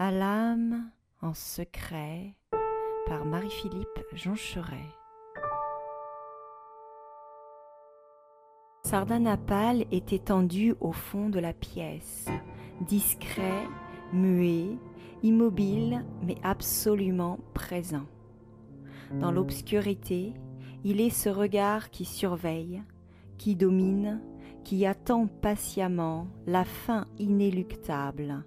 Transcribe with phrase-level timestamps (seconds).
[0.00, 2.36] à l'âme en secret
[3.08, 4.94] par Marie-Philippe Joncheret.
[8.84, 12.26] Sardanapale est étendu au fond de la pièce,
[12.80, 13.66] discret,
[14.12, 14.78] muet,
[15.24, 18.06] immobile mais absolument présent.
[19.20, 20.32] Dans l'obscurité,
[20.84, 22.84] il est ce regard qui surveille,
[23.36, 24.20] qui domine,
[24.62, 28.44] qui attend patiemment la fin inéluctable,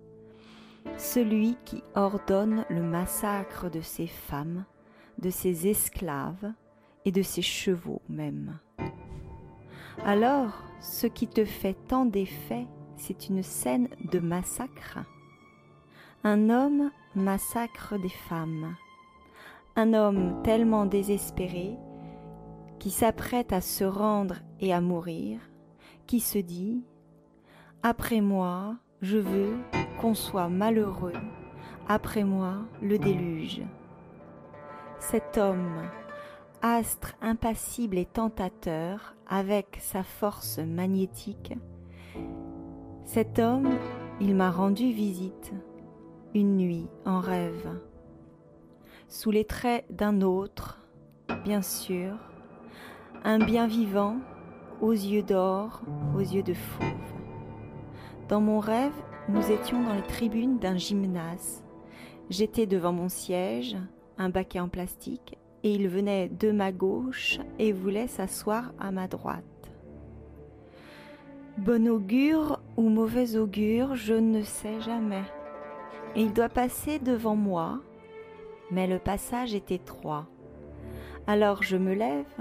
[0.97, 4.65] celui qui ordonne le massacre de ses femmes,
[5.19, 6.53] de ses esclaves
[7.05, 8.59] et de ses chevaux même.
[10.05, 12.65] Alors, ce qui te fait tant d'effet,
[12.95, 14.99] c'est une scène de massacre.
[16.23, 18.75] Un homme massacre des femmes.
[19.75, 21.77] Un homme tellement désespéré
[22.79, 25.39] qui s'apprête à se rendre et à mourir,
[26.07, 26.83] qui se dit
[27.83, 29.55] Après moi, je veux
[30.01, 31.13] qu'on soit malheureux,
[31.87, 33.61] après moi le déluge.
[34.99, 35.83] Cet homme,
[36.63, 41.53] astre impassible et tentateur, avec sa force magnétique,
[43.03, 43.69] cet homme,
[44.19, 45.53] il m'a rendu visite,
[46.33, 47.69] une nuit en rêve,
[49.07, 50.79] sous les traits d'un autre,
[51.43, 52.13] bien sûr,
[53.23, 54.17] un bien vivant,
[54.81, 55.83] aux yeux d'or,
[56.15, 56.87] aux yeux de fauve.
[58.29, 58.93] Dans mon rêve,
[59.29, 61.63] nous étions dans les tribunes d'un gymnase.
[62.29, 63.77] J'étais devant mon siège,
[64.17, 69.07] un baquet en plastique, et il venait de ma gauche et voulait s'asseoir à ma
[69.07, 69.43] droite.
[71.57, 75.23] Bon augure ou mauvais augure, je ne sais jamais.
[76.15, 77.79] Il doit passer devant moi,
[78.71, 80.27] mais le passage est étroit.
[81.27, 82.39] Alors je me lève,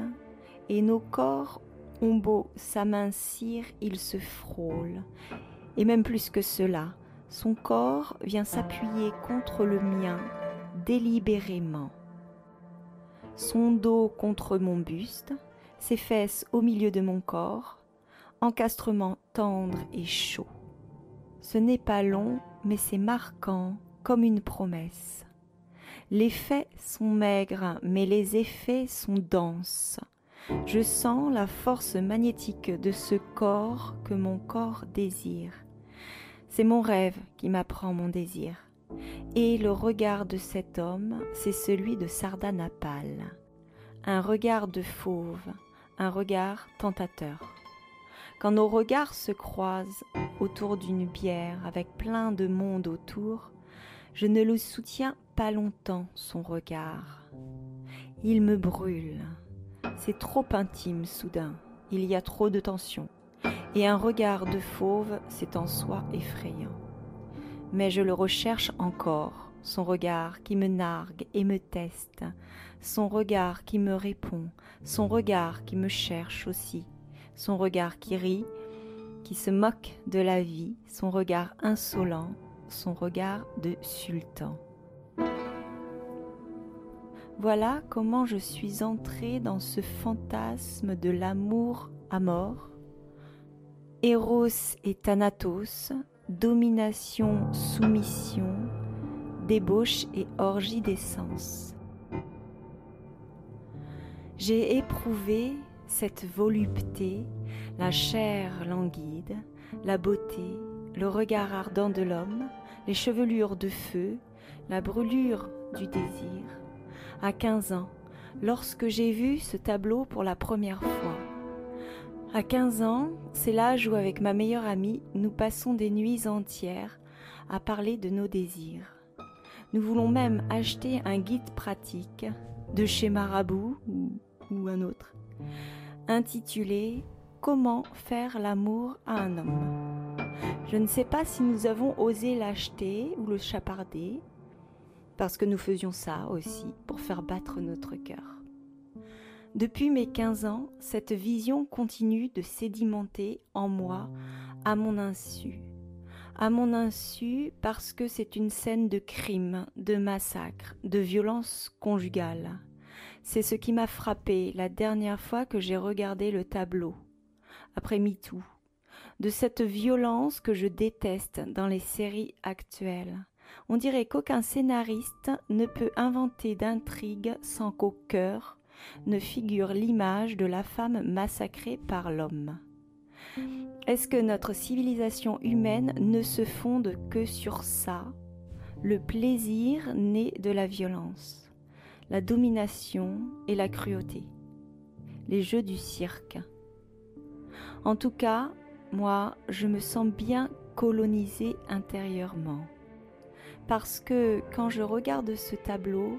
[0.68, 1.60] et nos corps
[2.00, 5.02] ont beau s'amincir, ils se frôlent.
[5.76, 6.94] Et même plus que cela,
[7.28, 10.18] son corps vient s'appuyer contre le mien
[10.84, 11.90] délibérément.
[13.36, 15.32] Son dos contre mon buste,
[15.78, 17.78] ses fesses au milieu de mon corps,
[18.41, 20.47] encastrement tendre et chaud.
[21.41, 25.25] Ce n'est pas long, mais c'est marquant comme une promesse.
[26.10, 30.00] Les faits sont maigres, mais les effets sont denses.
[30.66, 35.52] Je sens la force magnétique de ce corps que mon corps désire.
[36.48, 38.56] C'est mon rêve qui m'apprend mon désir.
[39.36, 43.36] Et le regard de cet homme, c'est celui de Sardanapale.
[44.04, 45.52] Un regard de fauve,
[45.98, 47.38] un regard tentateur.
[48.40, 50.04] Quand nos regards se croisent
[50.40, 53.50] autour d'une bière avec plein de monde autour,
[54.14, 57.26] je ne le soutiens pas longtemps, son regard.
[58.24, 59.20] Il me brûle.
[60.03, 61.53] C'est trop intime soudain,
[61.93, 63.06] il y a trop de tension,
[63.75, 66.72] et un regard de fauve, c'est en soi effrayant.
[67.75, 72.25] Mais je le recherche encore, son regard qui me nargue et me teste,
[72.81, 74.49] son regard qui me répond,
[74.84, 76.87] son regard qui me cherche aussi,
[77.34, 78.47] son regard qui rit,
[79.22, 82.32] qui se moque de la vie, son regard insolent,
[82.69, 84.56] son regard de sultan.
[87.42, 92.68] Voilà comment je suis entrée dans ce fantasme de l'amour à mort.
[94.02, 95.90] Eros et Thanatos,
[96.28, 98.54] domination, soumission,
[99.48, 101.74] débauche et orgie d'essence.
[104.36, 105.54] J'ai éprouvé
[105.86, 107.24] cette volupté,
[107.78, 109.34] la chair languide,
[109.86, 110.58] la beauté,
[110.94, 112.50] le regard ardent de l'homme,
[112.86, 114.18] les chevelures de feu,
[114.68, 116.59] la brûlure du désir,
[117.22, 117.88] à 15 ans,
[118.43, 121.16] lorsque j'ai vu ce tableau pour la première fois.
[122.33, 127.00] À 15 ans, c'est l'âge où avec ma meilleure amie, nous passons des nuits entières
[127.49, 128.94] à parler de nos désirs.
[129.72, 132.27] Nous voulons même acheter un guide pratique
[132.75, 134.12] de chez Marabout ou,
[134.50, 135.12] ou un autre,
[136.09, 137.05] intitulé
[137.41, 140.17] Comment faire l'amour à un homme.
[140.71, 144.20] Je ne sais pas si nous avons osé l'acheter ou le chaparder,
[145.20, 148.40] parce que nous faisions ça aussi pour faire battre notre cœur.
[149.55, 154.08] Depuis mes 15 ans, cette vision continue de sédimenter en moi
[154.64, 155.61] à mon insu.
[156.37, 162.58] À mon insu parce que c'est une scène de crime, de massacre, de violence conjugale.
[163.22, 166.94] C'est ce qui m'a frappé la dernière fois que j'ai regardé le tableau,
[167.76, 168.43] après MeToo,
[169.20, 173.26] de cette violence que je déteste dans les séries actuelles.
[173.69, 178.58] On dirait qu'aucun scénariste ne peut inventer d'intrigue sans qu'au cœur
[179.06, 182.58] ne figure l'image de la femme massacrée par l'homme.
[183.87, 188.06] Est-ce que notre civilisation humaine ne se fonde que sur ça?
[188.82, 191.50] Le plaisir né de la violence,
[192.08, 194.25] la domination et la cruauté,
[195.29, 196.38] les jeux du cirque.
[197.85, 198.50] En tout cas,
[198.93, 202.67] moi, je me sens bien colonisée intérieurement.
[203.70, 206.19] Parce que quand je regarde ce tableau,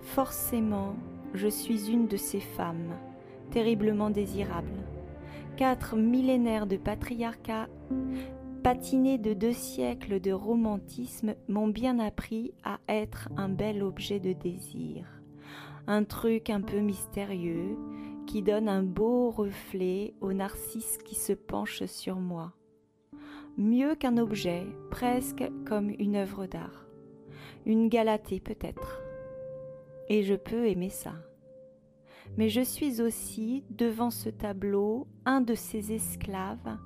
[0.00, 0.96] forcément,
[1.32, 2.96] je suis une de ces femmes,
[3.52, 4.82] terriblement désirables.
[5.56, 7.68] Quatre millénaires de patriarcat,
[8.64, 14.32] patinés de deux siècles de romantisme, m'ont bien appris à être un bel objet de
[14.32, 15.06] désir.
[15.86, 17.78] Un truc un peu mystérieux
[18.26, 22.57] qui donne un beau reflet au narcisse qui se penche sur moi.
[23.60, 26.86] Mieux qu'un objet, presque comme une œuvre d'art.
[27.66, 29.02] Une galatée peut-être.
[30.08, 31.14] Et je peux aimer ça.
[32.36, 36.78] Mais je suis aussi, devant ce tableau, un de ces esclaves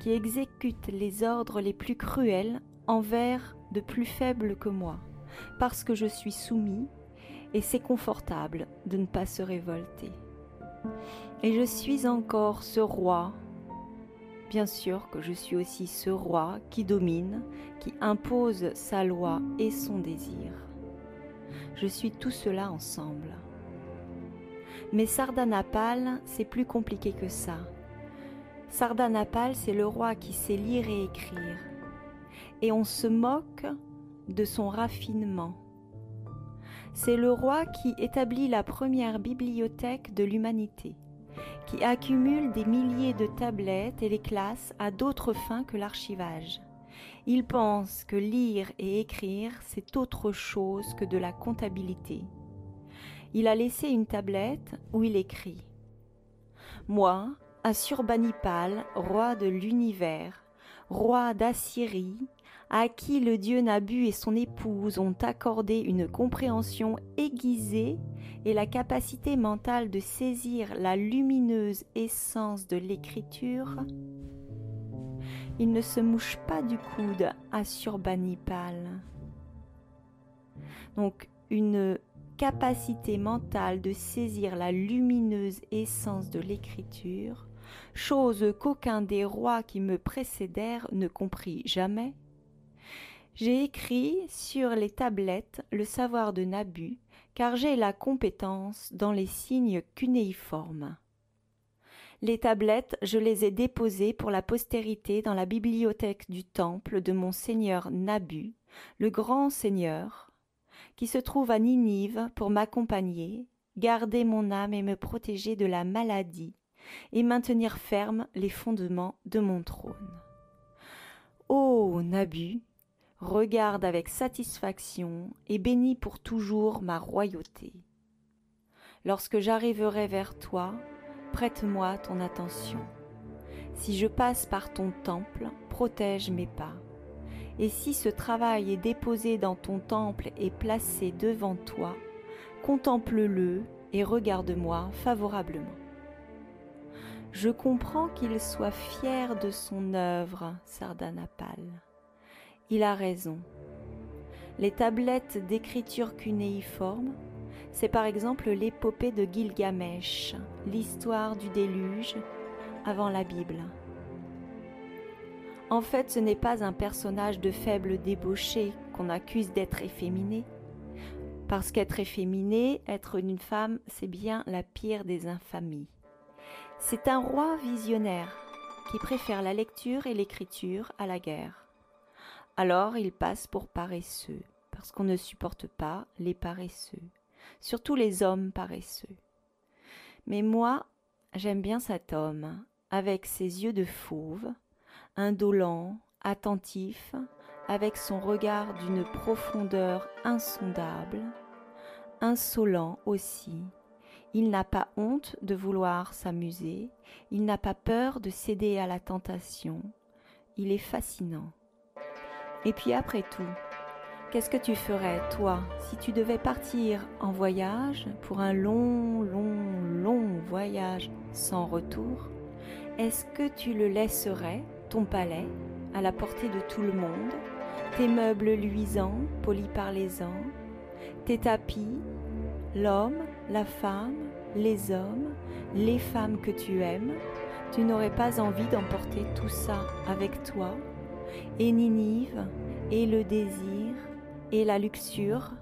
[0.00, 5.00] qui exécutent les ordres les plus cruels envers de plus faibles que moi,
[5.58, 6.86] parce que je suis soumis,
[7.54, 10.12] et c'est confortable de ne pas se révolter.
[11.42, 13.32] Et je suis encore ce roi.
[14.54, 17.42] Bien sûr que je suis aussi ce roi qui domine,
[17.80, 20.52] qui impose sa loi et son désir.
[21.74, 23.34] Je suis tout cela ensemble.
[24.92, 27.56] Mais Sardanapale, c'est plus compliqué que ça.
[28.68, 31.58] Sardanapale, c'est le roi qui sait lire et écrire.
[32.62, 33.66] Et on se moque
[34.28, 35.54] de son raffinement
[36.96, 40.94] c'est le roi qui établit la première bibliothèque de l'humanité,
[41.66, 46.60] qui accumule des milliers de tablettes et les classe à d'autres fins que l'archivage.
[47.26, 52.22] Il pense que lire et écrire, c'est autre chose que de la comptabilité.
[53.32, 55.64] Il a laissé une tablette où il écrit
[56.86, 57.30] Moi,
[57.64, 60.44] Assurbanipal, roi de l'univers,
[60.90, 62.28] roi d'Assyrie,
[62.70, 67.98] à qui le dieu Nabu et son épouse ont accordé une compréhension aiguisée
[68.44, 73.76] et la capacité mentale de saisir la lumineuse essence de l'écriture,
[75.58, 79.00] il ne se mouche pas du coude à Surbanipal.
[80.96, 81.98] Donc une
[82.36, 87.48] capacité mentale de saisir la lumineuse essence de l'écriture,
[87.94, 92.14] chose qu'aucun des rois qui me précédèrent ne comprit jamais,
[93.34, 96.98] j'ai écrit sur les tablettes le savoir de Nabu,
[97.34, 100.96] car j'ai la compétence dans les signes cunéiformes.
[102.22, 107.12] Les tablettes, je les ai déposées pour la postérité dans la bibliothèque du temple de
[107.12, 108.54] mon seigneur Nabu,
[108.98, 110.30] le grand seigneur,
[110.96, 113.46] qui se trouve à Ninive pour m'accompagner,
[113.76, 116.54] garder mon âme et me protéger de la maladie,
[117.12, 120.20] et maintenir fermes les fondements de mon trône.
[121.48, 122.62] Ô Nabu,
[123.24, 127.72] regarde avec satisfaction et bénis pour toujours ma royauté.
[129.04, 130.74] Lorsque j'arriverai vers toi,
[131.32, 132.80] prête-moi ton attention.
[133.74, 136.74] Si je passe par ton temple, protège mes pas.
[137.58, 141.94] Et si ce travail est déposé dans ton temple et placé devant toi,
[142.62, 143.62] contemple-le
[143.92, 145.76] et regarde-moi favorablement.
[147.32, 151.82] Je comprends qu'il soit fier de son œuvre, Sardanapale.
[152.70, 153.38] Il a raison.
[154.58, 157.12] Les tablettes d'écriture cunéiforme,
[157.72, 160.34] c'est par exemple l'épopée de Gilgamesh,
[160.66, 162.16] l'histoire du déluge
[162.86, 163.62] avant la Bible.
[165.70, 170.44] En fait, ce n'est pas un personnage de faible débauché qu'on accuse d'être efféminé.
[171.48, 175.88] Parce qu'être efféminé, être une femme, c'est bien la pire des infamies.
[176.78, 178.36] C'est un roi visionnaire
[178.90, 181.63] qui préfère la lecture et l'écriture à la guerre.
[182.56, 187.02] Alors il passe pour paresseux, parce qu'on ne supporte pas les paresseux,
[187.60, 189.16] surtout les hommes paresseux.
[190.28, 190.86] Mais moi,
[191.34, 194.52] j'aime bien cet homme, avec ses yeux de fauve,
[195.16, 197.12] indolent, attentif,
[197.66, 201.22] avec son regard d'une profondeur insondable,
[202.20, 203.64] insolent aussi.
[204.32, 206.90] Il n'a pas honte de vouloir s'amuser,
[207.32, 209.82] il n'a pas peur de céder à la tentation,
[210.56, 211.52] il est fascinant.
[212.66, 213.42] Et puis après tout,
[214.30, 219.54] qu'est-ce que tu ferais, toi, si tu devais partir en voyage pour un long, long,
[220.02, 222.30] long voyage sans retour?
[222.98, 225.46] Est-ce que tu le laisserais, ton palais,
[225.94, 227.32] à la portée de tout le monde,
[227.96, 230.42] tes meubles luisants, polis par les ans,
[231.26, 231.98] tes tapis,
[232.74, 233.18] l'homme,
[233.50, 234.14] la femme,
[234.56, 235.34] les hommes,
[235.74, 237.12] les femmes que tu aimes,
[237.72, 240.70] tu n'aurais pas envie d'emporter tout ça avec toi?
[241.58, 242.46] Et Ninive,
[242.90, 243.94] et le désir,
[244.52, 245.52] et la luxure